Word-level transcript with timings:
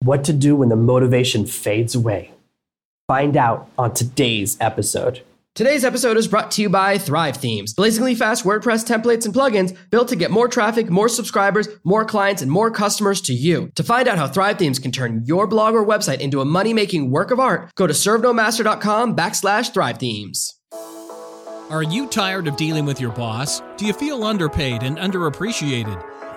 What 0.00 0.24
to 0.24 0.32
do 0.32 0.54
when 0.54 0.68
the 0.68 0.76
motivation 0.76 1.44
fades 1.44 1.94
away. 1.94 2.30
Find 3.08 3.36
out 3.36 3.68
on 3.76 3.94
today's 3.94 4.56
episode. 4.60 5.22
Today's 5.56 5.84
episode 5.84 6.16
is 6.16 6.28
brought 6.28 6.52
to 6.52 6.62
you 6.62 6.68
by 6.68 6.98
Thrive 6.98 7.38
Themes, 7.38 7.74
blazingly 7.74 8.14
fast 8.14 8.44
WordPress 8.44 8.86
templates 8.86 9.24
and 9.24 9.34
plugins 9.34 9.76
built 9.90 10.06
to 10.08 10.16
get 10.16 10.30
more 10.30 10.46
traffic, 10.46 10.88
more 10.88 11.08
subscribers, 11.08 11.66
more 11.82 12.04
clients, 12.04 12.42
and 12.42 12.50
more 12.50 12.70
customers 12.70 13.20
to 13.22 13.34
you. 13.34 13.72
To 13.74 13.82
find 13.82 14.06
out 14.06 14.18
how 14.18 14.28
Thrive 14.28 14.56
Themes 14.56 14.78
can 14.78 14.92
turn 14.92 15.24
your 15.24 15.48
blog 15.48 15.74
or 15.74 15.84
website 15.84 16.20
into 16.20 16.40
a 16.40 16.44
money-making 16.44 17.10
work 17.10 17.32
of 17.32 17.40
art, 17.40 17.74
go 17.74 17.88
to 17.88 17.92
servenomaster.com 17.92 19.16
backslash 19.16 19.74
Thrive 19.74 19.98
Themes. 19.98 20.54
Are 21.70 21.82
you 21.82 22.06
tired 22.06 22.46
of 22.46 22.56
dealing 22.56 22.86
with 22.86 23.00
your 23.00 23.10
boss? 23.10 23.60
Do 23.76 23.84
you 23.84 23.92
feel 23.92 24.22
underpaid 24.22 24.84
and 24.84 24.96
underappreciated? 24.96 26.17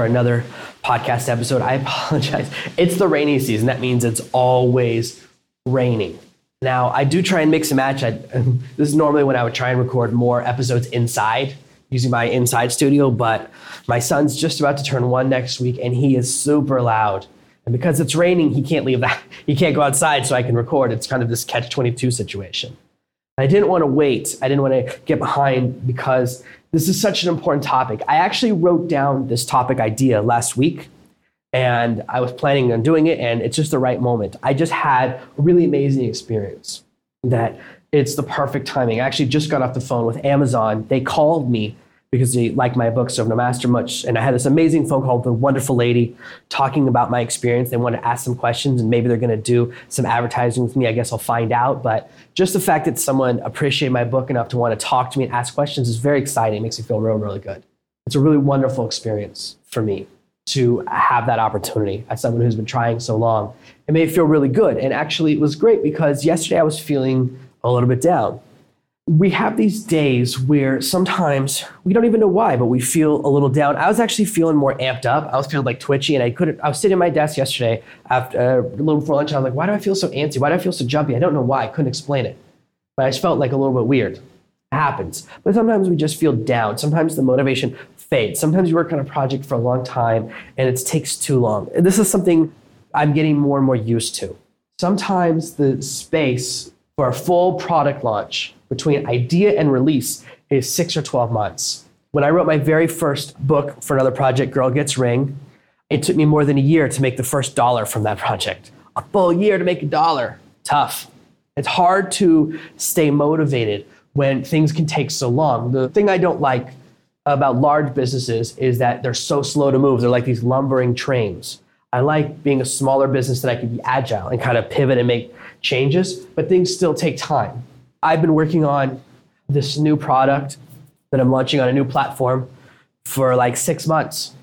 for 0.00 0.06
another 0.06 0.42
podcast 0.82 1.28
episode. 1.28 1.60
I 1.60 1.74
apologize. 1.84 2.50
It's 2.78 2.96
the 2.96 3.06
rainy 3.06 3.38
season. 3.38 3.66
That 3.66 3.80
means 3.80 4.02
it's 4.02 4.22
always 4.32 5.22
raining. 5.66 6.18
Now, 6.62 6.88
I 6.88 7.04
do 7.04 7.20
try 7.20 7.42
and 7.42 7.50
mix 7.50 7.70
and 7.70 7.76
match. 7.76 8.02
I, 8.02 8.12
this 8.78 8.88
is 8.88 8.94
normally 8.94 9.24
when 9.24 9.36
I 9.36 9.44
would 9.44 9.52
try 9.52 9.68
and 9.68 9.78
record 9.78 10.14
more 10.14 10.40
episodes 10.40 10.86
inside 10.86 11.54
using 11.90 12.10
my 12.10 12.24
inside 12.24 12.72
studio, 12.72 13.10
but 13.10 13.50
my 13.88 13.98
son's 13.98 14.40
just 14.40 14.58
about 14.58 14.78
to 14.78 14.84
turn 14.84 15.10
one 15.10 15.28
next 15.28 15.60
week 15.60 15.78
and 15.82 15.94
he 15.94 16.16
is 16.16 16.34
super 16.34 16.80
loud. 16.80 17.26
And 17.66 17.72
because 17.74 18.00
it's 18.00 18.14
raining, 18.14 18.52
he 18.52 18.62
can't 18.62 18.86
leave 18.86 19.00
that. 19.00 19.20
He 19.44 19.54
can't 19.54 19.74
go 19.74 19.82
outside 19.82 20.26
so 20.26 20.34
I 20.34 20.42
can 20.42 20.54
record. 20.54 20.92
It's 20.92 21.06
kind 21.06 21.22
of 21.22 21.28
this 21.28 21.44
catch 21.44 21.68
22 21.68 22.10
situation. 22.10 22.76
I 23.40 23.46
didn't 23.46 23.68
want 23.68 23.82
to 23.82 23.86
wait. 23.86 24.36
I 24.42 24.48
didn't 24.48 24.62
want 24.62 24.74
to 24.74 24.98
get 25.06 25.18
behind 25.18 25.86
because 25.86 26.44
this 26.72 26.88
is 26.88 27.00
such 27.00 27.22
an 27.22 27.28
important 27.28 27.64
topic. 27.64 28.02
I 28.08 28.16
actually 28.16 28.52
wrote 28.52 28.88
down 28.88 29.28
this 29.28 29.44
topic 29.44 29.80
idea 29.80 30.22
last 30.22 30.56
week 30.56 30.88
and 31.52 32.04
I 32.08 32.20
was 32.20 32.32
planning 32.32 32.72
on 32.72 32.82
doing 32.82 33.08
it, 33.08 33.18
and 33.18 33.42
it's 33.42 33.56
just 33.56 33.72
the 33.72 33.78
right 33.78 34.00
moment. 34.00 34.36
I 34.42 34.54
just 34.54 34.70
had 34.70 35.14
a 35.14 35.20
really 35.36 35.64
amazing 35.64 36.04
experience 36.04 36.84
that 37.24 37.58
it's 37.90 38.14
the 38.14 38.22
perfect 38.22 38.68
timing. 38.68 39.00
I 39.00 39.04
actually 39.04 39.26
just 39.26 39.50
got 39.50 39.60
off 39.60 39.74
the 39.74 39.80
phone 39.80 40.06
with 40.06 40.24
Amazon. 40.24 40.86
They 40.88 41.00
called 41.00 41.50
me 41.50 41.74
because 42.10 42.34
they 42.34 42.50
like 42.50 42.74
my 42.74 42.90
book, 42.90 43.08
Serve 43.08 43.28
No 43.28 43.36
Master 43.36 43.68
much. 43.68 44.04
And 44.04 44.18
I 44.18 44.22
had 44.22 44.34
this 44.34 44.44
amazing 44.44 44.88
phone 44.88 45.02
call 45.02 45.18
with 45.18 45.26
a 45.26 45.32
wonderful 45.32 45.76
lady 45.76 46.16
talking 46.48 46.88
about 46.88 47.08
my 47.08 47.20
experience. 47.20 47.70
They 47.70 47.76
want 47.76 47.94
to 47.94 48.04
ask 48.04 48.24
some 48.24 48.34
questions 48.34 48.80
and 48.80 48.90
maybe 48.90 49.06
they're 49.06 49.16
going 49.16 49.30
to 49.30 49.36
do 49.36 49.72
some 49.88 50.04
advertising 50.04 50.64
with 50.64 50.74
me. 50.74 50.88
I 50.88 50.92
guess 50.92 51.12
I'll 51.12 51.18
find 51.18 51.52
out. 51.52 51.84
But 51.84 52.10
just 52.34 52.52
the 52.52 52.60
fact 52.60 52.84
that 52.86 52.98
someone 52.98 53.38
appreciated 53.40 53.92
my 53.92 54.02
book 54.02 54.28
enough 54.28 54.48
to 54.48 54.56
want 54.56 54.78
to 54.78 54.84
talk 54.84 55.12
to 55.12 55.18
me 55.18 55.24
and 55.26 55.32
ask 55.32 55.54
questions 55.54 55.88
is 55.88 55.98
very 55.98 56.20
exciting. 56.20 56.58
It 56.58 56.62
makes 56.62 56.78
me 56.80 56.84
feel 56.84 57.00
real, 57.00 57.16
really 57.16 57.38
good. 57.38 57.62
It's 58.06 58.16
a 58.16 58.20
really 58.20 58.38
wonderful 58.38 58.86
experience 58.86 59.56
for 59.66 59.82
me 59.82 60.08
to 60.46 60.82
have 60.88 61.26
that 61.26 61.38
opportunity 61.38 62.04
as 62.10 62.20
someone 62.20 62.42
who's 62.42 62.56
been 62.56 62.64
trying 62.64 62.98
so 62.98 63.16
long. 63.16 63.54
It 63.86 63.92
made 63.92 64.08
me 64.08 64.12
feel 64.12 64.24
really 64.24 64.48
good. 64.48 64.78
And 64.78 64.92
actually, 64.92 65.34
it 65.34 65.40
was 65.40 65.54
great 65.54 65.80
because 65.80 66.24
yesterday 66.24 66.58
I 66.58 66.64
was 66.64 66.80
feeling 66.80 67.38
a 67.62 67.70
little 67.70 67.88
bit 67.88 68.00
down 68.00 68.40
we 69.18 69.28
have 69.30 69.56
these 69.56 69.82
days 69.82 70.38
where 70.38 70.80
sometimes 70.80 71.64
we 71.82 71.92
don't 71.92 72.04
even 72.04 72.20
know 72.20 72.28
why, 72.28 72.56
but 72.56 72.66
we 72.66 72.80
feel 72.80 73.26
a 73.26 73.28
little 73.28 73.48
down. 73.48 73.74
I 73.74 73.88
was 73.88 73.98
actually 73.98 74.26
feeling 74.26 74.54
more 74.54 74.74
amped 74.74 75.04
up. 75.04 75.28
I 75.32 75.36
was 75.36 75.48
feeling 75.48 75.66
like 75.66 75.80
twitchy, 75.80 76.14
and 76.14 76.22
I 76.22 76.30
couldn't. 76.30 76.60
I 76.60 76.68
was 76.68 76.78
sitting 76.78 76.92
at 76.92 76.98
my 76.98 77.10
desk 77.10 77.36
yesterday 77.36 77.82
after 78.08 78.38
uh, 78.38 78.62
a 78.62 78.76
little 78.76 79.00
before 79.00 79.16
lunch. 79.16 79.32
I 79.32 79.38
was 79.38 79.44
like, 79.44 79.54
"Why 79.54 79.66
do 79.66 79.72
I 79.72 79.78
feel 79.78 79.96
so 79.96 80.08
antsy? 80.10 80.38
Why 80.38 80.50
do 80.50 80.54
I 80.54 80.58
feel 80.58 80.70
so 80.70 80.86
jumpy? 80.86 81.16
I 81.16 81.18
don't 81.18 81.34
know 81.34 81.42
why. 81.42 81.64
I 81.64 81.66
couldn't 81.66 81.88
explain 81.88 82.24
it, 82.24 82.38
but 82.96 83.06
I 83.06 83.08
just 83.08 83.20
felt 83.20 83.40
like 83.40 83.50
a 83.50 83.56
little 83.56 83.74
bit 83.74 83.88
weird. 83.88 84.18
It 84.18 84.22
happens, 84.70 85.26
but 85.42 85.54
sometimes 85.54 85.88
we 85.88 85.96
just 85.96 86.20
feel 86.20 86.32
down. 86.32 86.78
Sometimes 86.78 87.16
the 87.16 87.22
motivation 87.22 87.76
fades. 87.96 88.38
Sometimes 88.38 88.68
you 88.68 88.76
work 88.76 88.92
on 88.92 89.00
a 89.00 89.04
project 89.04 89.44
for 89.44 89.56
a 89.56 89.58
long 89.58 89.82
time 89.82 90.32
and 90.56 90.68
it 90.68 90.76
takes 90.86 91.16
too 91.16 91.40
long. 91.40 91.68
This 91.76 91.98
is 91.98 92.08
something 92.08 92.52
I'm 92.94 93.12
getting 93.12 93.36
more 93.36 93.58
and 93.58 93.66
more 93.66 93.74
used 93.74 94.14
to. 94.16 94.36
Sometimes 94.78 95.54
the 95.54 95.82
space 95.82 96.70
for 96.94 97.08
a 97.08 97.12
full 97.12 97.54
product 97.54 98.04
launch 98.04 98.54
between 98.70 99.06
idea 99.06 99.58
and 99.58 99.70
release 99.70 100.24
is 100.48 100.72
six 100.72 100.96
or 100.96 101.02
12 101.02 101.30
months. 101.30 101.84
When 102.12 102.24
I 102.24 102.30
wrote 102.30 102.46
my 102.46 102.56
very 102.56 102.86
first 102.86 103.38
book 103.46 103.82
for 103.82 103.94
another 103.94 104.10
project, 104.10 104.52
Girl 104.52 104.70
Gets 104.70 104.96
Ring, 104.96 105.38
it 105.90 106.02
took 106.02 106.16
me 106.16 106.24
more 106.24 106.44
than 106.44 106.56
a 106.56 106.62
year 106.62 106.88
to 106.88 107.02
make 107.02 107.16
the 107.16 107.22
first 107.22 107.54
dollar 107.54 107.84
from 107.84 108.04
that 108.04 108.16
project. 108.16 108.70
A 108.96 109.02
full 109.02 109.32
year 109.32 109.58
to 109.58 109.64
make 109.64 109.82
a 109.82 109.86
dollar. 109.86 110.38
Tough. 110.64 111.10
It's 111.56 111.68
hard 111.68 112.10
to 112.12 112.58
stay 112.76 113.10
motivated 113.10 113.86
when 114.14 114.42
things 114.42 114.72
can 114.72 114.86
take 114.86 115.10
so 115.10 115.28
long. 115.28 115.72
The 115.72 115.88
thing 115.88 116.08
I 116.08 116.18
don't 116.18 116.40
like 116.40 116.68
about 117.26 117.56
large 117.56 117.92
businesses 117.94 118.56
is 118.56 118.78
that 118.78 119.02
they're 119.02 119.14
so 119.14 119.42
slow 119.42 119.70
to 119.70 119.78
move. 119.78 120.00
They're 120.00 120.10
like 120.10 120.24
these 120.24 120.42
lumbering 120.42 120.94
trains. 120.94 121.60
I 121.92 122.00
like 122.00 122.42
being 122.42 122.60
a 122.60 122.64
smaller 122.64 123.08
business 123.08 123.42
that 123.42 123.56
I 123.56 123.60
can 123.60 123.76
be 123.76 123.82
agile 123.82 124.28
and 124.28 124.40
kind 124.40 124.56
of 124.56 124.70
pivot 124.70 124.98
and 124.98 125.08
make 125.08 125.34
changes, 125.60 126.14
but 126.14 126.48
things 126.48 126.72
still 126.72 126.94
take 126.94 127.16
time. 127.16 127.64
I've 128.02 128.20
been 128.20 128.34
working 128.34 128.64
on 128.64 129.02
this 129.48 129.76
new 129.76 129.96
product 129.96 130.56
that 131.10 131.20
I'm 131.20 131.30
launching 131.30 131.60
on 131.60 131.68
a 131.68 131.72
new 131.72 131.84
platform 131.84 132.48
for 133.04 133.34
like 133.36 133.56
six 133.56 133.86
months. 133.86 134.34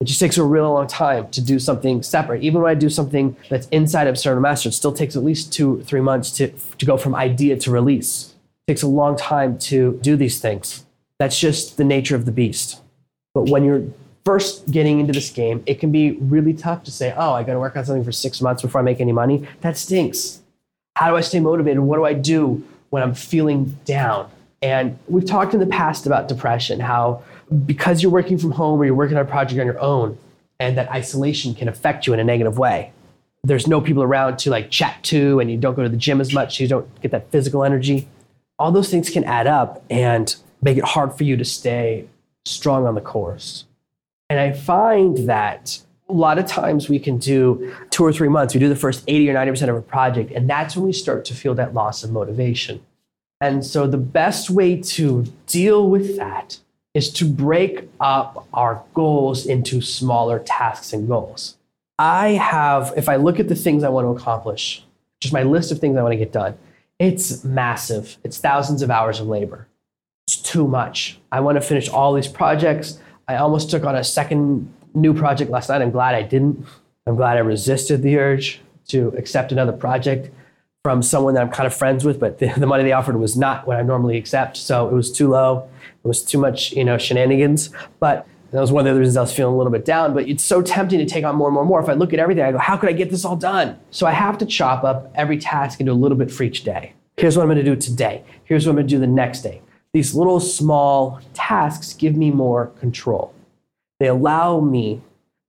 It 0.00 0.04
just 0.04 0.20
takes 0.20 0.38
a 0.38 0.44
real 0.44 0.72
long 0.72 0.86
time 0.86 1.28
to 1.30 1.40
do 1.40 1.58
something 1.58 2.02
separate. 2.04 2.42
Even 2.42 2.62
when 2.62 2.70
I 2.70 2.74
do 2.74 2.88
something 2.88 3.36
that's 3.50 3.66
inside 3.68 4.06
of 4.06 4.16
Serve 4.16 4.40
Master, 4.40 4.68
it 4.68 4.72
still 4.72 4.92
takes 4.92 5.16
at 5.16 5.24
least 5.24 5.52
two, 5.52 5.82
three 5.82 6.00
months 6.00 6.30
to, 6.32 6.52
to 6.78 6.86
go 6.86 6.96
from 6.96 7.16
idea 7.16 7.56
to 7.56 7.70
release. 7.72 8.34
It 8.66 8.72
takes 8.72 8.82
a 8.82 8.86
long 8.86 9.16
time 9.16 9.58
to 9.58 9.98
do 10.00 10.14
these 10.16 10.40
things. 10.40 10.84
That's 11.18 11.38
just 11.38 11.78
the 11.78 11.84
nature 11.84 12.14
of 12.14 12.26
the 12.26 12.32
beast. 12.32 12.80
But 13.34 13.48
when 13.48 13.64
you're 13.64 13.82
first 14.24 14.70
getting 14.70 15.00
into 15.00 15.12
this 15.12 15.30
game, 15.30 15.64
it 15.66 15.80
can 15.80 15.90
be 15.90 16.12
really 16.12 16.54
tough 16.54 16.84
to 16.84 16.92
say, 16.92 17.12
oh, 17.16 17.32
I 17.32 17.42
got 17.42 17.54
to 17.54 17.58
work 17.58 17.76
on 17.76 17.84
something 17.84 18.04
for 18.04 18.12
six 18.12 18.40
months 18.40 18.62
before 18.62 18.80
I 18.80 18.84
make 18.84 19.00
any 19.00 19.12
money. 19.12 19.48
That 19.62 19.76
stinks. 19.76 20.42
How 20.98 21.08
do 21.08 21.14
I 21.14 21.20
stay 21.20 21.38
motivated? 21.38 21.78
What 21.78 21.94
do 21.94 22.04
I 22.04 22.12
do 22.12 22.66
when 22.90 23.04
I'm 23.04 23.14
feeling 23.14 23.78
down? 23.84 24.28
And 24.60 24.98
we've 25.06 25.24
talked 25.24 25.54
in 25.54 25.60
the 25.60 25.66
past 25.66 26.06
about 26.06 26.26
depression, 26.26 26.80
how 26.80 27.22
because 27.64 28.02
you're 28.02 28.10
working 28.10 28.36
from 28.36 28.50
home 28.50 28.80
or 28.80 28.84
you're 28.84 28.96
working 28.96 29.16
on 29.16 29.24
a 29.24 29.28
project 29.28 29.60
on 29.60 29.66
your 29.66 29.78
own, 29.78 30.18
and 30.58 30.76
that 30.76 30.90
isolation 30.90 31.54
can 31.54 31.68
affect 31.68 32.08
you 32.08 32.14
in 32.14 32.18
a 32.18 32.24
negative 32.24 32.58
way. 32.58 32.90
There's 33.44 33.68
no 33.68 33.80
people 33.80 34.02
around 34.02 34.40
to 34.40 34.50
like 34.50 34.72
chat 34.72 35.00
to, 35.04 35.38
and 35.38 35.48
you 35.48 35.56
don't 35.56 35.76
go 35.76 35.84
to 35.84 35.88
the 35.88 35.96
gym 35.96 36.20
as 36.20 36.34
much, 36.34 36.56
so 36.56 36.64
you 36.64 36.68
don't 36.68 37.00
get 37.00 37.12
that 37.12 37.30
physical 37.30 37.62
energy. 37.62 38.08
All 38.58 38.72
those 38.72 38.90
things 38.90 39.08
can 39.08 39.22
add 39.22 39.46
up 39.46 39.84
and 39.88 40.34
make 40.62 40.78
it 40.78 40.84
hard 40.84 41.14
for 41.14 41.22
you 41.22 41.36
to 41.36 41.44
stay 41.44 42.08
strong 42.44 42.88
on 42.88 42.96
the 42.96 43.00
course. 43.00 43.66
And 44.28 44.40
I 44.40 44.50
find 44.50 45.28
that 45.28 45.78
a 46.08 46.12
lot 46.12 46.38
of 46.38 46.46
times 46.46 46.88
we 46.88 46.98
can 46.98 47.18
do 47.18 47.74
two 47.90 48.04
or 48.04 48.12
three 48.12 48.28
months, 48.28 48.54
we 48.54 48.60
do 48.60 48.68
the 48.68 48.76
first 48.76 49.04
80 49.06 49.30
or 49.30 49.34
90% 49.34 49.68
of 49.68 49.76
a 49.76 49.82
project, 49.82 50.32
and 50.32 50.48
that's 50.48 50.76
when 50.76 50.86
we 50.86 50.92
start 50.92 51.24
to 51.26 51.34
feel 51.34 51.54
that 51.54 51.74
loss 51.74 52.02
of 52.02 52.10
motivation. 52.10 52.80
And 53.40 53.64
so 53.64 53.86
the 53.86 53.98
best 53.98 54.50
way 54.50 54.80
to 54.80 55.24
deal 55.46 55.88
with 55.88 56.16
that 56.16 56.58
is 56.94 57.12
to 57.12 57.24
break 57.24 57.88
up 58.00 58.48
our 58.52 58.82
goals 58.94 59.46
into 59.46 59.80
smaller 59.80 60.40
tasks 60.40 60.92
and 60.92 61.06
goals. 61.06 61.56
I 61.98 62.30
have, 62.30 62.92
if 62.96 63.08
I 63.08 63.16
look 63.16 63.38
at 63.38 63.48
the 63.48 63.54
things 63.54 63.84
I 63.84 63.88
want 63.88 64.06
to 64.06 64.10
accomplish, 64.10 64.84
just 65.20 65.34
my 65.34 65.42
list 65.42 65.70
of 65.70 65.78
things 65.78 65.96
I 65.96 66.02
want 66.02 66.12
to 66.12 66.18
get 66.18 66.32
done, 66.32 66.56
it's 66.98 67.44
massive. 67.44 68.16
It's 68.24 68.38
thousands 68.38 68.82
of 68.82 68.90
hours 68.90 69.20
of 69.20 69.28
labor. 69.28 69.68
It's 70.26 70.36
too 70.36 70.66
much. 70.66 71.20
I 71.30 71.40
want 71.40 71.56
to 71.56 71.60
finish 71.60 71.88
all 71.88 72.12
these 72.14 72.28
projects. 72.28 72.98
I 73.28 73.36
almost 73.36 73.70
took 73.70 73.84
on 73.84 73.94
a 73.94 74.02
second 74.02 74.72
new 74.94 75.14
project 75.14 75.50
last 75.50 75.68
night. 75.68 75.82
I'm 75.82 75.90
glad 75.90 76.14
I 76.14 76.22
didn't. 76.22 76.66
I'm 77.06 77.16
glad 77.16 77.36
I 77.36 77.40
resisted 77.40 78.02
the 78.02 78.18
urge 78.18 78.60
to 78.88 79.08
accept 79.16 79.52
another 79.52 79.72
project 79.72 80.30
from 80.82 81.02
someone 81.02 81.34
that 81.34 81.42
I'm 81.42 81.50
kind 81.50 81.66
of 81.66 81.74
friends 81.74 82.04
with, 82.04 82.20
but 82.20 82.38
the, 82.38 82.52
the 82.56 82.66
money 82.66 82.84
they 82.84 82.92
offered 82.92 83.16
was 83.16 83.36
not 83.36 83.66
what 83.66 83.76
I 83.76 83.82
normally 83.82 84.16
accept. 84.16 84.56
So 84.56 84.88
it 84.88 84.94
was 84.94 85.10
too 85.10 85.28
low. 85.28 85.68
It 86.04 86.08
was 86.08 86.22
too 86.22 86.38
much, 86.38 86.72
you 86.72 86.84
know, 86.84 86.98
shenanigans. 86.98 87.70
But 88.00 88.26
that 88.50 88.60
was 88.60 88.72
one 88.72 88.86
of 88.86 88.94
the 88.94 89.00
reasons 89.00 89.16
I 89.16 89.20
was 89.20 89.32
feeling 89.32 89.54
a 89.54 89.56
little 89.58 89.72
bit 89.72 89.84
down. 89.84 90.14
But 90.14 90.28
it's 90.28 90.42
so 90.42 90.62
tempting 90.62 90.98
to 90.98 91.06
take 91.06 91.24
on 91.24 91.36
more 91.36 91.48
and 91.48 91.54
more 91.54 91.62
and 91.62 91.68
more. 91.68 91.80
If 91.80 91.88
I 91.88 91.94
look 91.94 92.12
at 92.12 92.18
everything, 92.18 92.44
I 92.44 92.52
go, 92.52 92.58
how 92.58 92.76
could 92.76 92.88
I 92.88 92.92
get 92.92 93.10
this 93.10 93.24
all 93.24 93.36
done? 93.36 93.78
So 93.90 94.06
I 94.06 94.12
have 94.12 94.38
to 94.38 94.46
chop 94.46 94.84
up 94.84 95.12
every 95.14 95.38
task 95.38 95.80
into 95.80 95.92
a 95.92 95.94
little 95.94 96.16
bit 96.16 96.30
for 96.30 96.44
each 96.44 96.64
day. 96.64 96.94
Here's 97.16 97.36
what 97.36 97.42
I'm 97.42 97.48
going 97.48 97.58
to 97.58 97.64
do 97.64 97.76
today. 97.76 98.24
Here's 98.44 98.66
what 98.66 98.70
I'm 98.70 98.76
going 98.76 98.86
to 98.86 98.94
do 98.94 99.00
the 99.00 99.06
next 99.06 99.42
day. 99.42 99.60
These 99.92 100.14
little 100.14 100.38
small 100.38 101.20
tasks 101.34 101.92
give 101.94 102.14
me 102.14 102.30
more 102.30 102.66
control. 102.78 103.34
They 103.98 104.06
allow 104.06 104.60
me 104.60 105.00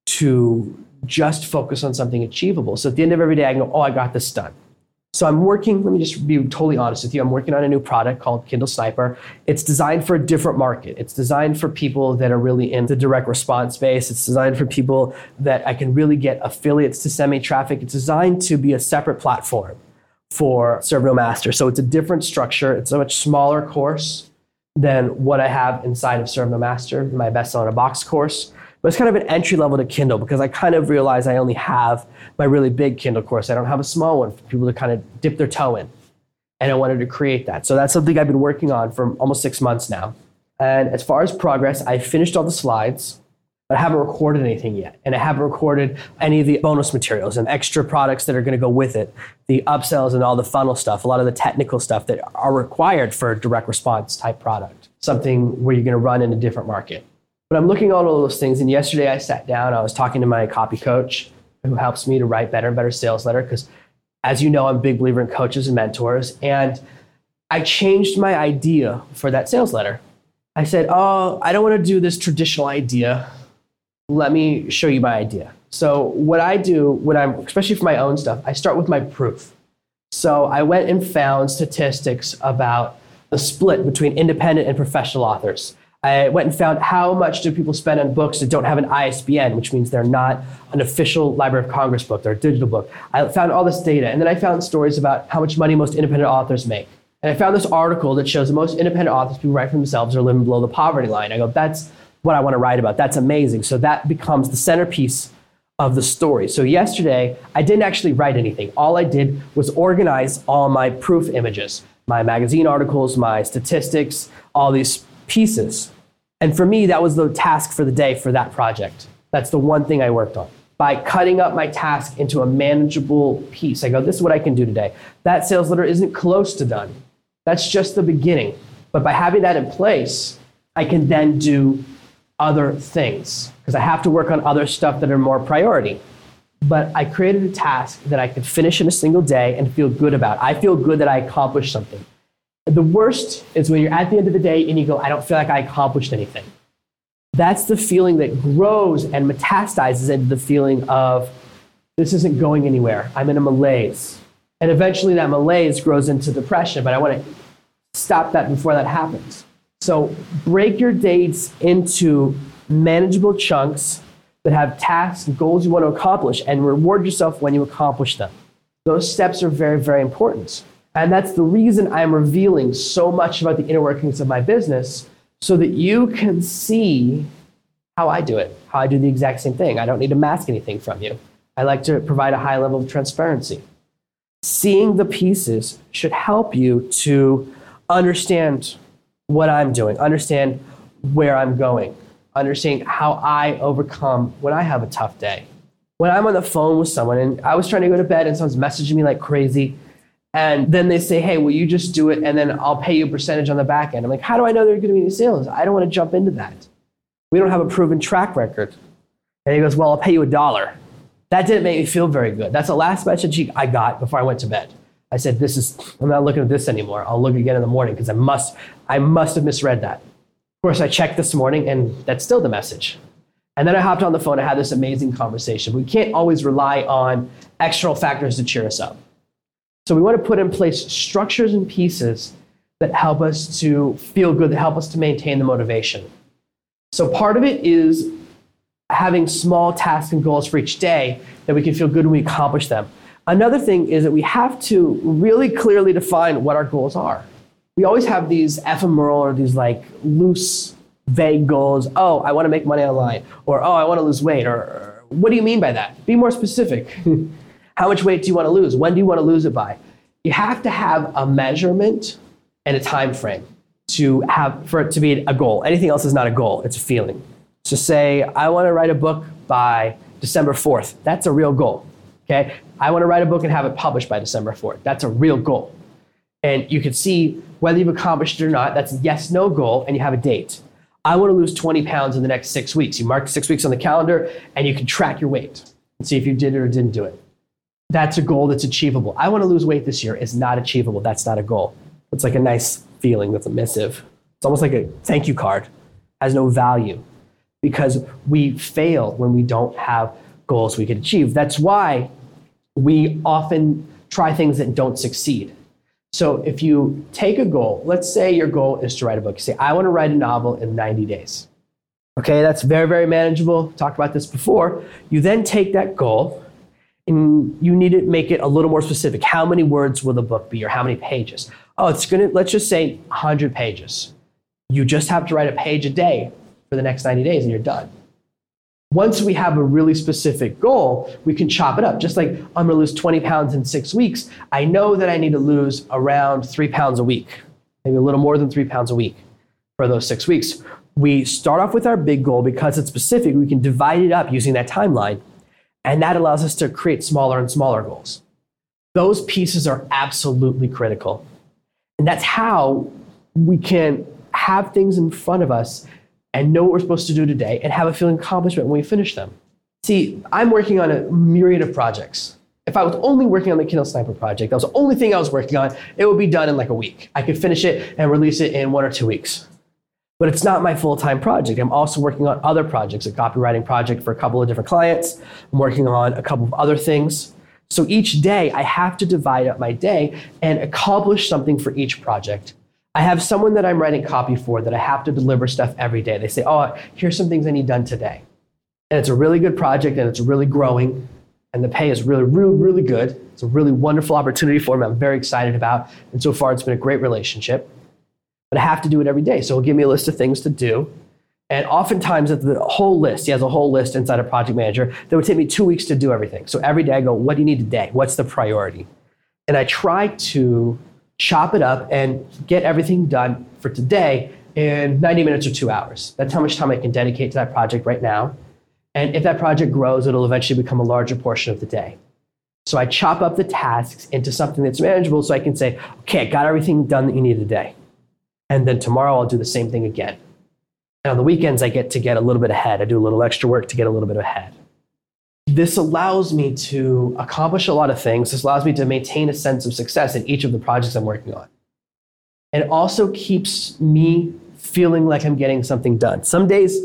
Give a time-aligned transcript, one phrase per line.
[0.06, 2.78] to just focus on something achievable.
[2.78, 4.54] So at the end of every day, I can go, oh, I got this done.
[5.14, 7.22] So I'm working, let me just be totally honest with you.
[7.22, 9.18] I'm working on a new product called Kindle Sniper.
[9.48, 10.98] It's designed for a different market.
[11.00, 14.12] It's designed for people that are really in the direct response space.
[14.12, 17.82] It's designed for people that I can really get affiliates to send me traffic.
[17.82, 19.78] It's designed to be a separate platform
[20.30, 21.52] for Serve No Master.
[21.52, 22.76] So it's a different structure.
[22.76, 24.29] It's a much smaller course
[24.80, 28.54] than what I have inside of Serve No Master, my best seller box course.
[28.82, 31.36] But it's kind of an entry level to Kindle because I kind of realize I
[31.36, 33.50] only have my really big Kindle course.
[33.50, 35.90] I don't have a small one for people to kind of dip their toe in.
[36.62, 37.66] And I wanted to create that.
[37.66, 40.16] So that's something I've been working on for almost six months now.
[40.60, 43.20] And as far as progress, I finished all the slides,
[43.70, 45.00] but I haven't recorded anything yet.
[45.06, 48.54] And I haven't recorded any of the bonus materials and extra products that are going
[48.54, 49.14] to go with it,
[49.46, 52.52] the upsells and all the funnel stuff, a lot of the technical stuff that are
[52.52, 56.36] required for a direct response type product, something where you're going to run in a
[56.36, 57.06] different market.
[57.48, 58.60] But I'm looking at all those things.
[58.60, 61.30] And yesterday I sat down, I was talking to my copy coach
[61.64, 63.70] who helps me to write better and better sales letter because
[64.24, 66.38] as you know, I'm a big believer in coaches and mentors.
[66.42, 66.80] And
[67.52, 70.02] I changed my idea for that sales letter.
[70.56, 73.32] I said, Oh, I don't want to do this traditional idea.
[74.10, 75.54] Let me show you my idea.
[75.70, 79.00] So, what I do when I'm, especially for my own stuff, I start with my
[79.00, 79.54] proof.
[80.12, 82.98] So, I went and found statistics about
[83.30, 85.76] the split between independent and professional authors.
[86.02, 88.86] I went and found how much do people spend on books that don't have an
[88.86, 90.42] ISBN, which means they're not
[90.74, 92.90] an official Library of Congress book, they're a digital book.
[93.14, 95.94] I found all this data, and then I found stories about how much money most
[95.94, 96.88] independent authors make.
[97.22, 100.16] And I found this article that shows the most independent authors, people write for themselves,
[100.16, 101.34] are living below the poverty line.
[101.34, 102.98] I go, that's what I want to write about.
[102.98, 103.64] That's amazing.
[103.64, 105.32] So that becomes the centerpiece
[105.78, 106.48] of the story.
[106.50, 108.72] So yesterday, I didn't actually write anything.
[108.76, 114.74] All I did was organize all my proof images, my magazine articles, my statistics, all
[114.74, 115.92] these pieces.
[116.42, 119.08] And for me, that was the task for the day for that project.
[119.32, 120.50] That's the one thing I worked on.
[120.78, 124.40] By cutting up my task into a manageable piece, I go, this is what I
[124.40, 124.94] can do today.
[125.24, 126.94] That sales letter isn't close to done.
[127.46, 128.58] That's just the beginning.
[128.92, 130.40] But by having that in place,
[130.76, 131.84] I can then do
[132.40, 136.00] other things because I have to work on other stuff that are more priority.
[136.62, 139.90] But I created a task that I could finish in a single day and feel
[139.90, 140.42] good about.
[140.42, 142.04] I feel good that I accomplished something.
[142.66, 145.10] The worst is when you're at the end of the day and you go, I
[145.10, 146.44] don't feel like I accomplished anything.
[147.34, 151.30] That's the feeling that grows and metastasizes into the feeling of
[151.98, 153.12] this isn't going anywhere.
[153.16, 154.20] I'm in a malaise.
[154.62, 157.36] And eventually that malaise grows into depression, but I want to
[157.94, 159.46] stop that before that happens.
[159.82, 162.38] So break your dates into
[162.68, 164.02] manageable chunks
[164.44, 168.18] that have tasks and goals you want to accomplish and reward yourself when you accomplish
[168.18, 168.32] them.
[168.86, 170.64] Those steps are very, very important.
[170.96, 175.08] And that's the reason I'm revealing so much about the inner workings of my business
[175.42, 177.26] so that you can see
[177.96, 179.80] how I do it, how I do the exact same thing.
[179.80, 181.18] I don't need to mask anything from you.
[181.56, 183.62] I like to provide a high level of transparency.
[184.42, 187.54] Seeing the pieces should help you to
[187.90, 188.76] understand
[189.30, 190.60] what I'm doing, understand
[191.14, 191.96] where I'm going,
[192.36, 195.46] understand how I overcome when I have a tough day.
[196.00, 198.26] When I'm on the phone with someone and I was trying to go to bed
[198.26, 199.78] and someone's messaging me like crazy,
[200.34, 203.06] and then they say, hey, will you just do it and then I'll pay you
[203.06, 204.04] a percentage on the back end.
[204.04, 205.48] I'm like, how do I know they're going to be any sales?
[205.48, 206.68] I don't want to jump into that.
[207.32, 208.74] We don't have a proven track record.
[209.46, 210.76] And he goes, well, I'll pay you a dollar.
[211.30, 212.52] That didn't make me feel very good.
[212.52, 214.74] That's the last message I got before I went to bed.
[215.12, 217.04] I said, this is, I'm not looking at this anymore.
[217.08, 218.56] I'll look again in the morning because I must,
[218.88, 219.98] I must have misread that.
[219.98, 223.00] Of course, I checked this morning and that's still the message.
[223.58, 225.74] And then I hopped on the phone and had this amazing conversation.
[225.74, 228.98] We can't always rely on external factors to cheer us up.
[229.88, 232.34] So we want to put in place structures and pieces
[232.80, 236.10] that help us to feel good, that help us to maintain the motivation.
[236.92, 238.10] So part of it is
[238.90, 242.20] having small tasks and goals for each day that we can feel good when we
[242.22, 242.90] accomplish them.
[243.30, 247.24] Another thing is that we have to really clearly define what our goals are.
[247.78, 250.74] We always have these ephemeral or these like loose,
[251.06, 251.88] vague goals.
[251.96, 255.04] Oh, I want to make money online, or oh, I want to lose weight, or,
[255.10, 256.04] what do you mean by that?
[256.08, 256.90] Be more specific.
[257.78, 258.76] How much weight do you want to lose?
[258.76, 259.78] When do you want to lose it by?
[260.24, 262.18] You have to have a measurement
[262.66, 263.46] and a time frame
[263.90, 265.64] to have for it to be a goal.
[265.64, 267.22] Anything else is not a goal, it's a feeling.
[267.64, 270.96] So say I want to write a book by December 4th.
[271.04, 271.86] That's a real goal.
[272.30, 272.58] Okay?
[272.80, 274.84] I want to write a book and have it published by December 4th.
[274.84, 275.76] That's a real goal.
[276.44, 278.74] And you can see whether you've accomplished it or not.
[278.74, 280.62] That's a yes no goal, and you have a date.
[281.04, 283.00] I want to lose 20 pounds in the next six weeks.
[283.00, 285.64] You mark six weeks on the calendar, and you can track your weight
[285.98, 287.22] and see if you did it or didn't do it
[287.90, 289.16] that's a goal that's achievable.
[289.18, 291.02] I want to lose weight this year is not achievable.
[291.02, 291.76] That's not a goal.
[292.12, 294.04] It's like a nice feeling that's a missive.
[294.38, 295.68] It's almost like a thank you card,
[296.22, 297.04] has no value
[297.62, 300.16] because we fail when we don't have
[300.48, 301.34] goals we can achieve.
[301.34, 302.10] That's why
[302.84, 305.56] we often try things that don't succeed.
[306.12, 309.36] So if you take a goal, let's say your goal is to write a book.
[309.36, 311.48] You say, I want to write a novel in 90 days.
[312.20, 313.72] Okay, that's very, very manageable.
[313.74, 314.84] Talked about this before.
[315.10, 316.44] You then take that goal
[317.08, 319.24] and you need to make it a little more specific.
[319.24, 321.50] How many words will the book be or how many pages?
[321.78, 324.14] Oh, it's going to, let's just say 100 pages.
[324.70, 326.32] You just have to write a page a day
[326.70, 327.90] for the next 90 days and you're done.
[328.92, 332.00] Once we have a really specific goal, we can chop it up.
[332.00, 335.32] Just like I'm gonna lose 20 pounds in six weeks, I know that I need
[335.34, 337.28] to lose around three pounds a week,
[337.86, 339.16] maybe a little more than three pounds a week
[339.78, 340.64] for those six weeks.
[340.96, 344.34] We start off with our big goal because it's specific, we can divide it up
[344.34, 345.22] using that timeline,
[345.86, 348.24] and that allows us to create smaller and smaller goals.
[348.96, 351.24] Those pieces are absolutely critical.
[352.00, 352.92] And that's how
[353.36, 355.86] we can have things in front of us
[356.34, 358.80] and know what we're supposed to do today and have a feeling of accomplishment when
[358.80, 359.34] we finish them.
[359.84, 362.38] See, I'm working on a myriad of projects.
[362.68, 365.16] If I was only working on the Kindle Sniper project, that was the only thing
[365.16, 367.10] I was working on, it would be done in like a week.
[367.16, 369.48] I could finish it and release it in one or two weeks.
[370.20, 371.58] But it's not my full time project.
[371.60, 375.20] I'm also working on other projects, a copywriting project for a couple of different clients.
[375.52, 377.34] I'm working on a couple of other things.
[377.72, 382.02] So each day, I have to divide up my day and accomplish something for each
[382.02, 382.54] project.
[382.96, 386.02] I have someone that I'm writing copy for that I have to deliver stuff every
[386.02, 386.18] day.
[386.18, 388.24] They say, Oh, here's some things I need done today.
[388.90, 391.08] And it's a really good project and it's really growing.
[391.54, 393.12] And the pay is really, really, really good.
[393.34, 394.86] It's a really wonderful opportunity for me.
[394.86, 395.90] I'm very excited about.
[396.12, 397.70] And so far, it's been a great relationship.
[398.52, 399.42] But I have to do it every day.
[399.42, 400.92] So he'll give me a list of things to do.
[401.52, 405.16] And oftentimes, the whole list, he has a whole list inside a project manager that
[405.16, 406.46] would take me two weeks to do everything.
[406.46, 407.90] So every day I go, What do you need today?
[407.94, 408.86] What's the priority?
[409.48, 410.78] And I try to
[411.20, 416.16] chop it up and get everything done for today in 90 minutes or two hours.
[416.18, 418.36] That's how much time I can dedicate to that project right now.
[418.96, 421.98] And if that project grows, it'll eventually become a larger portion of the day.
[422.66, 426.22] So I chop up the tasks into something that's manageable so I can say, okay,
[426.22, 427.76] I got everything done that you need today.
[428.50, 430.18] And then tomorrow I'll do the same thing again.
[431.04, 432.82] And on the weekends, I get to get a little bit ahead.
[432.82, 434.54] I do a little extra work to get a little bit ahead
[435.56, 438.32] this allows me to accomplish a lot of things.
[438.32, 441.06] This allows me to maintain a sense of success in each of the projects I'm
[441.06, 441.48] working on.
[442.52, 446.24] And also keeps me feeling like I'm getting something done.
[446.24, 446.78] Some days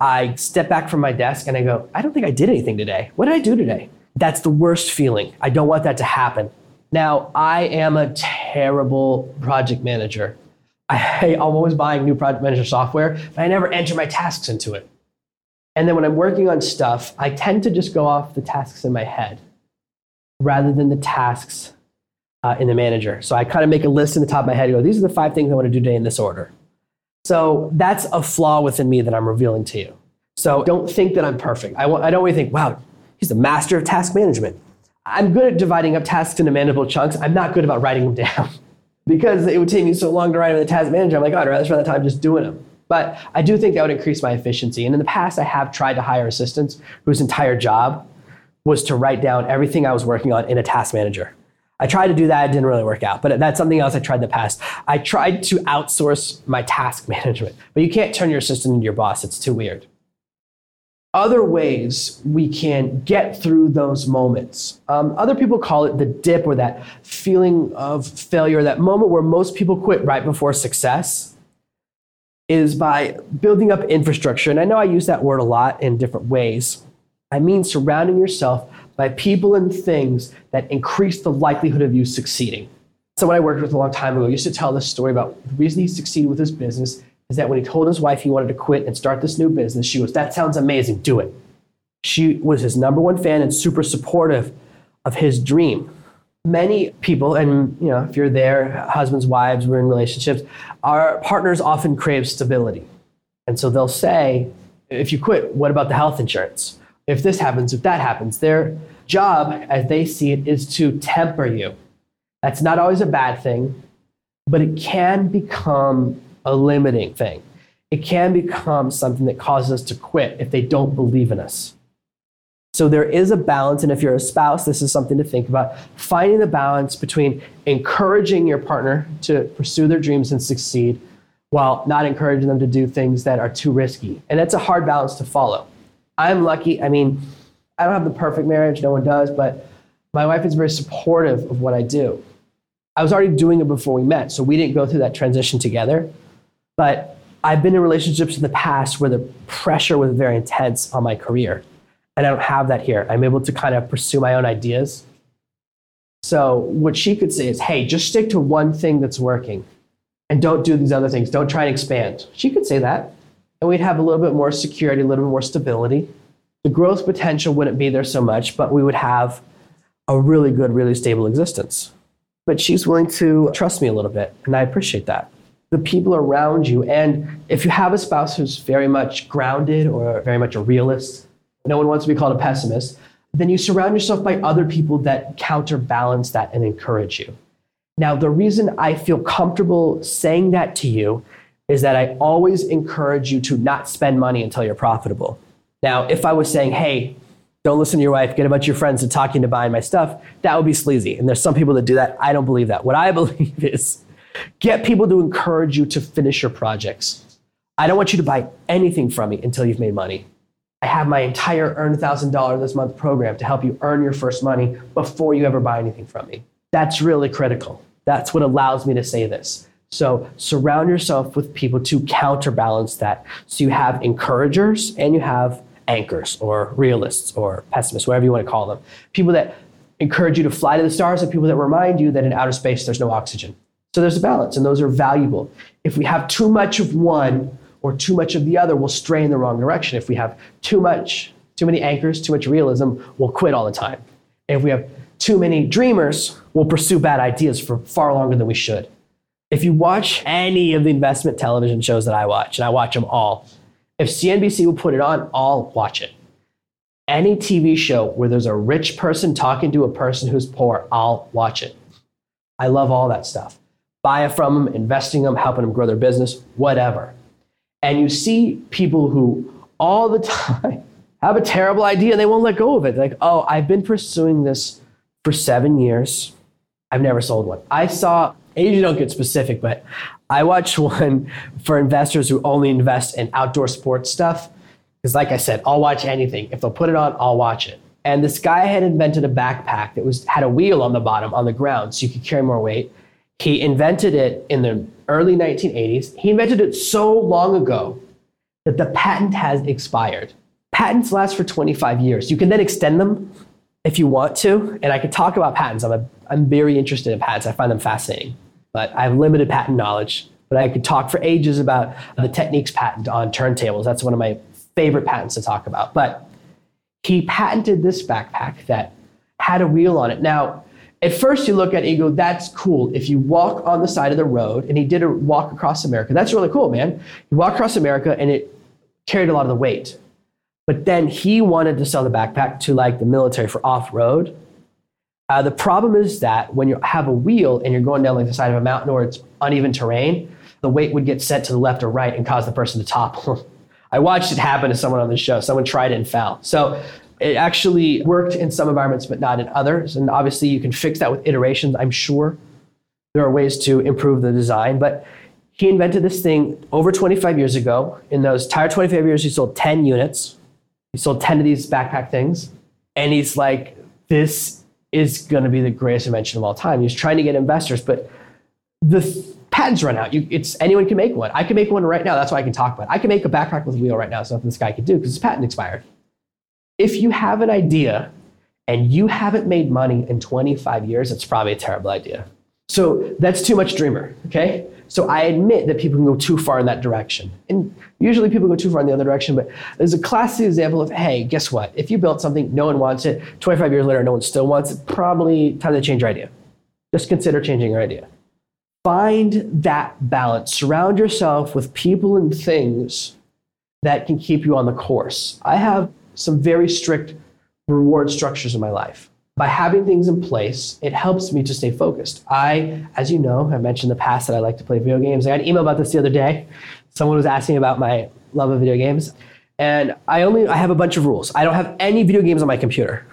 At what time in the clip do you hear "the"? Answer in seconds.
4.40-4.50, 18.34-18.42, 20.88-20.96, 22.68-22.74, 24.22-24.28, 25.06-25.08, 40.66-40.68, 41.80-41.84, 44.98-45.06, 54.20-54.28, 65.96-66.04, 81.22-81.32, 85.46-85.54, 105.88-105.94, 126.38-126.46, 138.04-138.18, 148.42-148.48, 149.10-149.18, 166.64-166.70, 175.70-175.78, 188.16-188.30, 230.82-230.90, 238.44-238.56, 239.30-239.36, 243.64-243.72, 250.84-250.90, 270.08-270.18, 290.92-291.00, 291.44-291.52, 294.62-294.86, 298.76-298.86, 312.16-312.28, 323.80-323.88, 324.18-324.24, 329.48-329.56, 332.04-332.10, 333.00-333.04, 335.42-335.50, 338.26-338.34, 340.60-340.68, 341.52-341.58, 342.46-342.52, 345.10-345.16, 354.22-354.32, 365.60-365.70, 368.80-369.00, 388.88-388.92, 404.66-404.72, 413.96-414.02, 415.92-415.98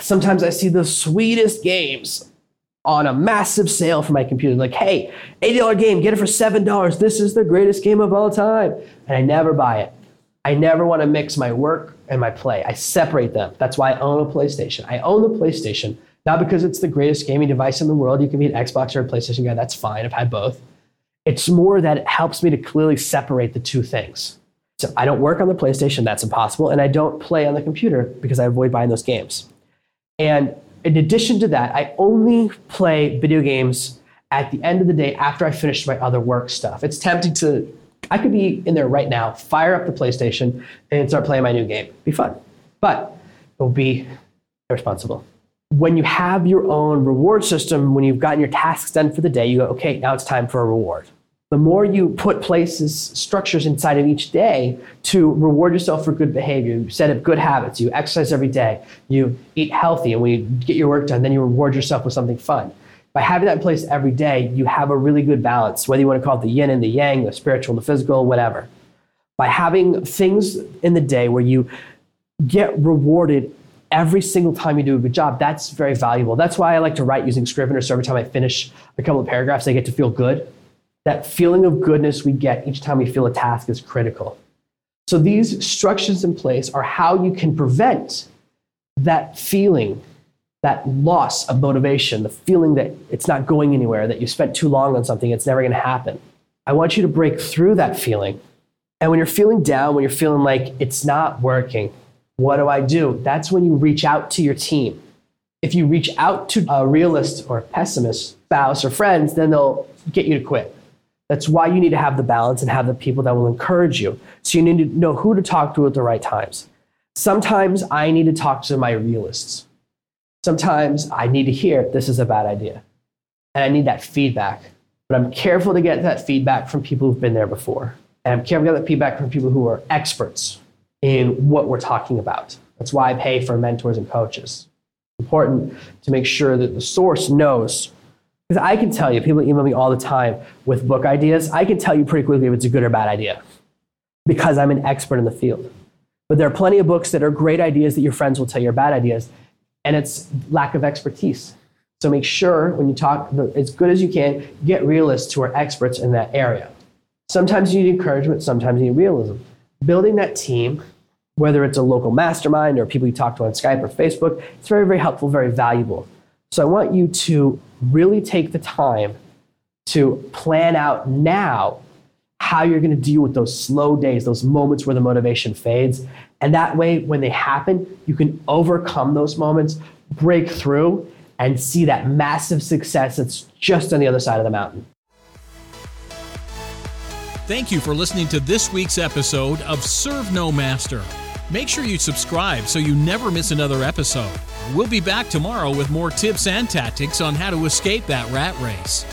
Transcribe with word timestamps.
Sometimes 0.00 0.42
I 0.42 0.50
see 0.50 0.68
the 0.68 0.84
sweetest 0.84 1.62
games 1.62 2.30
on 2.84 3.06
a 3.06 3.12
massive 3.12 3.70
sale 3.70 4.02
for 4.02 4.12
my 4.12 4.22
computer. 4.22 4.54
Like, 4.54 4.72
hey, 4.72 5.12
$80 5.42 5.78
game, 5.78 6.00
get 6.00 6.14
it 6.14 6.18
for 6.18 6.24
$7. 6.24 6.98
This 6.98 7.20
is 7.20 7.34
the 7.34 7.44
greatest 7.44 7.82
game 7.82 8.00
of 8.00 8.12
all 8.12 8.30
time. 8.30 8.74
And 9.08 9.16
I 9.16 9.22
never 9.22 9.52
buy 9.52 9.80
it. 9.80 9.92
I 10.46 10.54
never 10.54 10.86
want 10.86 11.02
to 11.02 11.08
mix 11.08 11.36
my 11.36 11.52
work 11.52 11.96
and 12.08 12.20
my 12.20 12.30
play. 12.30 12.62
I 12.62 12.72
separate 12.72 13.34
them. 13.34 13.52
That's 13.58 13.76
why 13.76 13.90
I 13.90 13.98
own 13.98 14.24
a 14.24 14.32
PlayStation. 14.32 14.84
I 14.88 15.00
own 15.00 15.22
the 15.22 15.36
PlayStation, 15.40 15.96
not 16.24 16.38
because 16.38 16.62
it's 16.62 16.78
the 16.78 16.86
greatest 16.86 17.26
gaming 17.26 17.48
device 17.48 17.80
in 17.80 17.88
the 17.88 17.94
world. 17.96 18.22
You 18.22 18.28
can 18.28 18.38
be 18.38 18.46
an 18.46 18.52
Xbox 18.52 18.94
or 18.94 19.00
a 19.00 19.04
PlayStation 19.04 19.44
guy. 19.44 19.54
That's 19.54 19.74
fine. 19.74 20.04
I've 20.04 20.12
had 20.12 20.30
both. 20.30 20.60
It's 21.24 21.48
more 21.48 21.80
that 21.80 21.98
it 21.98 22.06
helps 22.06 22.44
me 22.44 22.50
to 22.50 22.56
clearly 22.56 22.96
separate 22.96 23.54
the 23.54 23.58
two 23.58 23.82
things. 23.82 24.38
So 24.78 24.92
I 24.96 25.04
don't 25.04 25.20
work 25.20 25.40
on 25.40 25.48
the 25.48 25.54
PlayStation, 25.54 26.04
that's 26.04 26.22
impossible. 26.22 26.70
And 26.70 26.80
I 26.80 26.86
don't 26.86 27.20
play 27.20 27.44
on 27.44 27.54
the 27.54 27.62
computer 27.62 28.04
because 28.20 28.38
I 28.38 28.44
avoid 28.44 28.70
buying 28.70 28.88
those 28.88 29.02
games. 29.02 29.48
And 30.20 30.54
in 30.84 30.96
addition 30.96 31.40
to 31.40 31.48
that, 31.48 31.74
I 31.74 31.92
only 31.98 32.50
play 32.68 33.18
video 33.18 33.42
games 33.42 33.98
at 34.30 34.52
the 34.52 34.62
end 34.62 34.80
of 34.80 34.86
the 34.86 34.92
day 34.92 35.16
after 35.16 35.44
I 35.44 35.50
finish 35.50 35.88
my 35.88 35.98
other 35.98 36.20
work 36.20 36.50
stuff. 36.50 36.84
It's 36.84 36.98
tempting 36.98 37.34
to, 37.34 37.76
I 38.10 38.18
could 38.18 38.32
be 38.32 38.62
in 38.66 38.74
there 38.74 38.88
right 38.88 39.08
now, 39.08 39.32
fire 39.32 39.74
up 39.74 39.86
the 39.86 39.92
PlayStation 39.92 40.64
and 40.90 41.08
start 41.08 41.24
playing 41.24 41.42
my 41.42 41.52
new 41.52 41.66
game. 41.66 41.92
Be 42.04 42.12
fun. 42.12 42.34
But 42.80 43.16
it 43.58 43.62
will 43.62 43.70
be 43.70 44.06
irresponsible. 44.70 45.24
When 45.70 45.96
you 45.96 46.04
have 46.04 46.46
your 46.46 46.66
own 46.70 47.04
reward 47.04 47.44
system, 47.44 47.94
when 47.94 48.04
you've 48.04 48.20
gotten 48.20 48.40
your 48.40 48.50
tasks 48.50 48.92
done 48.92 49.12
for 49.12 49.20
the 49.20 49.28
day, 49.28 49.46
you 49.46 49.58
go, 49.58 49.66
okay, 49.66 49.98
now 49.98 50.14
it's 50.14 50.24
time 50.24 50.46
for 50.46 50.60
a 50.60 50.64
reward. 50.64 51.08
The 51.50 51.58
more 51.58 51.84
you 51.84 52.08
put 52.08 52.42
places, 52.42 52.98
structures 53.14 53.66
inside 53.66 53.98
of 53.98 54.06
each 54.06 54.32
day 54.32 54.78
to 55.04 55.32
reward 55.32 55.72
yourself 55.72 56.04
for 56.04 56.10
good 56.10 56.34
behavior, 56.34 56.74
you 56.74 56.90
set 56.90 57.08
up 57.08 57.22
good 57.22 57.38
habits, 57.38 57.80
you 57.80 57.90
exercise 57.92 58.32
every 58.32 58.48
day, 58.48 58.82
you 59.08 59.38
eat 59.54 59.72
healthy, 59.72 60.12
and 60.12 60.20
when 60.20 60.32
you 60.32 60.38
get 60.66 60.74
your 60.74 60.88
work 60.88 61.06
done, 61.06 61.22
then 61.22 61.32
you 61.32 61.40
reward 61.40 61.76
yourself 61.76 62.04
with 62.04 62.14
something 62.14 62.36
fun. 62.36 62.72
By 63.16 63.22
having 63.22 63.46
that 63.46 63.56
in 63.56 63.62
place 63.62 63.82
every 63.84 64.10
day, 64.10 64.48
you 64.48 64.66
have 64.66 64.90
a 64.90 64.96
really 64.96 65.22
good 65.22 65.42
balance, 65.42 65.88
whether 65.88 66.02
you 66.02 66.06
want 66.06 66.20
to 66.20 66.22
call 66.22 66.38
it 66.38 66.42
the 66.42 66.50
yin 66.50 66.68
and 66.68 66.82
the 66.82 66.86
yang, 66.86 67.24
the 67.24 67.32
spiritual 67.32 67.74
the 67.74 67.80
physical, 67.80 68.26
whatever. 68.26 68.68
By 69.38 69.46
having 69.46 70.04
things 70.04 70.56
in 70.82 70.92
the 70.92 71.00
day 71.00 71.30
where 71.30 71.42
you 71.42 71.66
get 72.46 72.78
rewarded 72.78 73.54
every 73.90 74.20
single 74.20 74.54
time 74.54 74.76
you 74.76 74.84
do 74.84 74.96
a 74.96 74.98
good 74.98 75.14
job, 75.14 75.38
that's 75.38 75.70
very 75.70 75.94
valuable. 75.94 76.36
That's 76.36 76.58
why 76.58 76.74
I 76.74 76.78
like 76.78 76.94
to 76.96 77.04
write 77.04 77.24
using 77.24 77.46
Scrivener. 77.46 77.80
So 77.80 77.94
every 77.94 78.04
time 78.04 78.16
I 78.16 78.24
finish 78.24 78.70
a 78.98 79.02
couple 79.02 79.22
of 79.22 79.26
paragraphs, 79.26 79.66
I 79.66 79.72
get 79.72 79.86
to 79.86 79.92
feel 79.92 80.10
good. 80.10 80.46
That 81.06 81.24
feeling 81.24 81.64
of 81.64 81.80
goodness 81.80 82.22
we 82.22 82.32
get 82.32 82.68
each 82.68 82.82
time 82.82 82.98
we 82.98 83.10
feel 83.10 83.24
a 83.24 83.32
task 83.32 83.70
is 83.70 83.80
critical. 83.80 84.36
So 85.08 85.18
these 85.18 85.66
structures 85.66 86.22
in 86.22 86.34
place 86.34 86.68
are 86.68 86.82
how 86.82 87.24
you 87.24 87.32
can 87.32 87.56
prevent 87.56 88.28
that 88.98 89.38
feeling 89.38 90.02
that 90.66 90.88
loss 90.88 91.48
of 91.48 91.60
motivation, 91.60 92.24
the 92.24 92.28
feeling 92.28 92.74
that 92.74 92.90
it's 93.08 93.28
not 93.28 93.46
going 93.46 93.72
anywhere, 93.72 94.08
that 94.08 94.20
you 94.20 94.26
spent 94.26 94.56
too 94.56 94.68
long 94.68 94.96
on 94.96 95.04
something, 95.04 95.30
it's 95.30 95.46
never 95.46 95.60
going 95.60 95.70
to 95.70 95.78
happen. 95.78 96.20
I 96.66 96.72
want 96.72 96.96
you 96.96 97.02
to 97.02 97.08
break 97.08 97.40
through 97.40 97.76
that 97.76 97.96
feeling. 97.96 98.40
And 99.00 99.08
when 99.08 99.18
you're 99.18 99.26
feeling 99.26 99.62
down, 99.62 99.94
when 99.94 100.02
you're 100.02 100.10
feeling 100.10 100.42
like 100.42 100.74
it's 100.80 101.04
not 101.04 101.40
working, 101.40 101.92
what 102.34 102.56
do 102.56 102.66
I 102.66 102.80
do? 102.80 103.20
That's 103.22 103.52
when 103.52 103.64
you 103.64 103.74
reach 103.74 104.04
out 104.04 104.28
to 104.32 104.42
your 104.42 104.54
team. 104.54 105.00
If 105.62 105.72
you 105.72 105.86
reach 105.86 106.10
out 106.18 106.48
to 106.48 106.66
a 106.68 106.84
realist 106.84 107.48
or 107.48 107.58
a 107.58 107.62
pessimist, 107.62 108.32
spouse 108.32 108.84
or 108.84 108.90
friends, 108.90 109.34
then 109.34 109.50
they'll 109.50 109.88
get 110.10 110.26
you 110.26 110.36
to 110.36 110.44
quit. 110.44 110.76
That's 111.28 111.48
why 111.48 111.68
you 111.68 111.78
need 111.78 111.90
to 111.90 111.96
have 111.96 112.16
the 112.16 112.24
balance 112.24 112.60
and 112.60 112.68
have 112.72 112.88
the 112.88 112.94
people 112.94 113.22
that 113.22 113.36
will 113.36 113.46
encourage 113.46 114.00
you. 114.00 114.18
So 114.42 114.58
you 114.58 114.64
need 114.64 114.78
to 114.78 114.98
know 114.98 115.14
who 115.14 115.36
to 115.36 115.42
talk 115.42 115.76
to 115.76 115.86
at 115.86 115.94
the 115.94 116.02
right 116.02 116.20
times. 116.20 116.66
Sometimes 117.14 117.84
I 117.88 118.10
need 118.10 118.26
to 118.26 118.32
talk 118.32 118.62
to 118.62 118.76
my 118.76 118.90
realists 118.90 119.65
sometimes 120.46 121.10
I 121.10 121.26
need 121.26 121.46
to 121.46 121.52
hear 121.52 121.90
this 121.90 122.08
is 122.08 122.20
a 122.20 122.24
bad 122.24 122.46
idea. 122.46 122.80
And 123.54 123.64
I 123.64 123.68
need 123.68 123.84
that 123.86 124.00
feedback. 124.00 124.62
But 125.08 125.16
I'm 125.16 125.32
careful 125.32 125.74
to 125.74 125.80
get 125.80 126.02
that 126.04 126.24
feedback 126.24 126.70
from 126.70 126.84
people 126.84 127.10
who've 127.10 127.20
been 127.20 127.34
there 127.34 127.48
before. 127.48 127.96
And 128.24 128.32
I'm 128.32 128.46
careful 128.46 128.66
to 128.66 128.72
get 128.72 128.78
that 128.78 128.86
feedback 128.86 129.18
from 129.18 129.28
people 129.28 129.50
who 129.50 129.66
are 129.66 129.82
experts 129.90 130.60
in 131.02 131.48
what 131.48 131.66
we're 131.66 131.80
talking 131.80 132.20
about. 132.20 132.56
That's 132.78 132.92
why 132.92 133.10
I 133.10 133.14
pay 133.14 133.44
for 133.44 133.58
mentors 133.58 133.98
and 133.98 134.08
coaches. 134.08 134.68
It's 135.18 135.26
important 135.26 135.76
to 136.02 136.10
make 136.12 136.26
sure 136.26 136.56
that 136.56 136.74
the 136.74 136.80
source 136.80 137.28
knows. 137.28 137.90
Because 138.48 138.62
I 138.62 138.76
can 138.76 138.92
tell 138.92 139.12
you, 139.12 139.20
people 139.20 139.42
email 139.42 139.64
me 139.64 139.72
all 139.72 139.90
the 139.90 139.96
time 139.96 140.36
with 140.64 140.86
book 140.86 141.04
ideas. 141.04 141.50
I 141.50 141.64
can 141.64 141.76
tell 141.78 141.98
you 141.98 142.04
pretty 142.04 142.24
quickly 142.24 142.46
if 142.46 142.54
it's 142.54 142.64
a 142.64 142.68
good 142.68 142.84
or 142.84 142.90
bad 142.90 143.08
idea 143.08 143.42
because 144.26 144.58
I'm 144.58 144.70
an 144.70 144.86
expert 144.86 145.18
in 145.18 145.24
the 145.24 145.32
field. 145.32 145.72
But 146.28 146.38
there 146.38 146.46
are 146.46 146.56
plenty 146.62 146.78
of 146.78 146.86
books 146.86 147.10
that 147.10 147.22
are 147.24 147.32
great 147.32 147.60
ideas 147.60 147.96
that 147.96 148.02
your 148.02 148.12
friends 148.12 148.38
will 148.38 148.46
tell 148.46 148.62
you 148.62 148.68
are 148.68 148.72
bad 148.72 148.92
ideas 148.92 149.28
and 149.86 149.94
it's 149.94 150.28
lack 150.50 150.74
of 150.74 150.82
expertise. 150.82 151.54
So 152.00 152.10
make 152.10 152.24
sure 152.24 152.70
when 152.74 152.88
you 152.88 152.94
talk 152.94 153.32
as 153.54 153.70
good 153.70 153.88
as 153.88 154.02
you 154.02 154.08
can, 154.08 154.46
get 154.66 154.84
realists 154.84 155.32
who 155.32 155.42
are 155.42 155.56
experts 155.56 156.00
in 156.00 156.10
that 156.12 156.34
area. 156.34 156.70
Sometimes 157.30 157.72
you 157.72 157.84
need 157.84 157.90
encouragement, 157.90 158.42
sometimes 158.42 158.80
you 158.80 158.88
need 158.88 158.96
realism. 158.96 159.36
Building 159.84 160.16
that 160.16 160.34
team, 160.34 160.82
whether 161.36 161.64
it's 161.64 161.78
a 161.78 161.82
local 161.82 162.10
mastermind 162.10 162.80
or 162.80 162.84
people 162.84 163.06
you 163.06 163.14
talk 163.14 163.36
to 163.36 163.44
on 163.44 163.52
Skype 163.52 163.80
or 163.80 163.88
Facebook, 163.88 164.42
it's 164.58 164.68
very, 164.68 164.84
very 164.84 164.98
helpful, 164.98 165.28
very 165.28 165.52
valuable. 165.52 166.08
So 166.50 166.62
I 166.62 166.66
want 166.66 166.92
you 166.92 167.06
to 167.06 167.60
really 167.80 168.20
take 168.20 168.50
the 168.50 168.58
time 168.58 169.14
to 169.86 170.28
plan 170.32 170.74
out 170.74 171.08
now 171.08 171.80
how 172.46 172.62
you're 172.62 172.78
going 172.78 172.94
to 172.94 172.96
deal 172.96 173.22
with 173.22 173.34
those 173.34 173.58
slow 173.58 173.96
days, 173.96 174.24
those 174.24 174.44
moments 174.44 174.86
where 174.86 174.94
the 174.94 175.00
motivation 175.00 175.52
fades, 175.52 176.06
and 176.40 176.54
that 176.54 176.76
way, 176.76 177.00
when 177.00 177.20
they 177.20 177.28
happen, 177.28 177.98
you 178.06 178.14
can 178.14 178.40
overcome 178.46 179.14
those 179.14 179.36
moments, 179.36 179.80
break 180.12 180.48
through, 180.48 181.10
and 181.40 181.58
see 181.58 181.84
that 181.86 182.08
massive 182.08 182.62
success 182.62 183.16
that's 183.16 183.46
just 183.58 183.92
on 183.92 183.98
the 183.98 184.06
other 184.06 184.20
side 184.20 184.38
of 184.38 184.44
the 184.44 184.50
mountain. 184.50 184.86
Thank 187.48 187.72
you 187.72 187.80
for 187.80 187.94
listening 187.94 188.28
to 188.28 188.38
this 188.38 188.72
week's 188.72 188.98
episode 188.98 189.60
of 189.62 189.82
Serve 189.82 190.32
No 190.32 190.52
Master. 190.52 191.02
Make 191.50 191.68
sure 191.68 191.84
you 191.84 191.98
subscribe 191.98 192.66
so 192.66 192.78
you 192.78 192.94
never 192.94 193.32
miss 193.32 193.50
another 193.50 193.82
episode. 193.82 194.38
We'll 194.72 194.88
be 194.88 195.00
back 195.00 195.28
tomorrow 195.28 195.74
with 195.74 195.90
more 195.90 196.10
tips 196.10 196.46
and 196.46 196.70
tactics 196.70 197.20
on 197.20 197.34
how 197.34 197.50
to 197.50 197.64
escape 197.64 198.06
that 198.06 198.30
rat 198.30 198.56
race. 198.60 199.04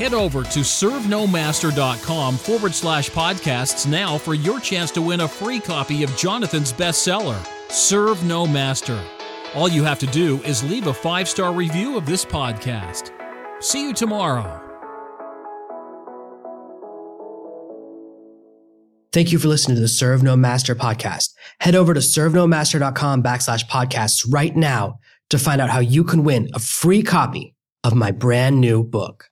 Head 0.00 0.14
over 0.14 0.42
to 0.44 0.60
servenomaster.com 0.60 2.36
forward 2.38 2.74
slash 2.74 3.10
podcasts 3.10 3.86
now 3.86 4.16
for 4.16 4.32
your 4.32 4.58
chance 4.58 4.90
to 4.92 5.02
win 5.02 5.20
a 5.20 5.28
free 5.28 5.60
copy 5.60 6.02
of 6.02 6.16
Jonathan's 6.16 6.72
bestseller, 6.72 7.38
Serve 7.70 8.24
No 8.24 8.46
Master. 8.46 8.98
All 9.54 9.68
you 9.68 9.84
have 9.84 9.98
to 9.98 10.06
do 10.06 10.42
is 10.42 10.64
leave 10.64 10.86
a 10.86 10.94
five 10.94 11.28
star 11.28 11.52
review 11.52 11.98
of 11.98 12.06
this 12.06 12.24
podcast. 12.24 13.10
See 13.62 13.82
you 13.82 13.92
tomorrow. 13.92 14.62
Thank 19.12 19.32
you 19.32 19.38
for 19.38 19.48
listening 19.48 19.74
to 19.74 19.82
the 19.82 19.88
Serve 19.88 20.22
No 20.22 20.34
Master 20.34 20.74
podcast. 20.74 21.34
Head 21.60 21.74
over 21.74 21.92
to 21.92 22.00
servenomaster.com 22.00 23.22
backslash 23.22 23.66
podcasts 23.66 24.24
right 24.32 24.56
now 24.56 24.98
to 25.28 25.38
find 25.38 25.60
out 25.60 25.68
how 25.68 25.80
you 25.80 26.04
can 26.04 26.24
win 26.24 26.48
a 26.54 26.58
free 26.58 27.02
copy 27.02 27.54
of 27.84 27.94
my 27.94 28.10
brand 28.12 28.62
new 28.62 28.82
book. 28.82 29.26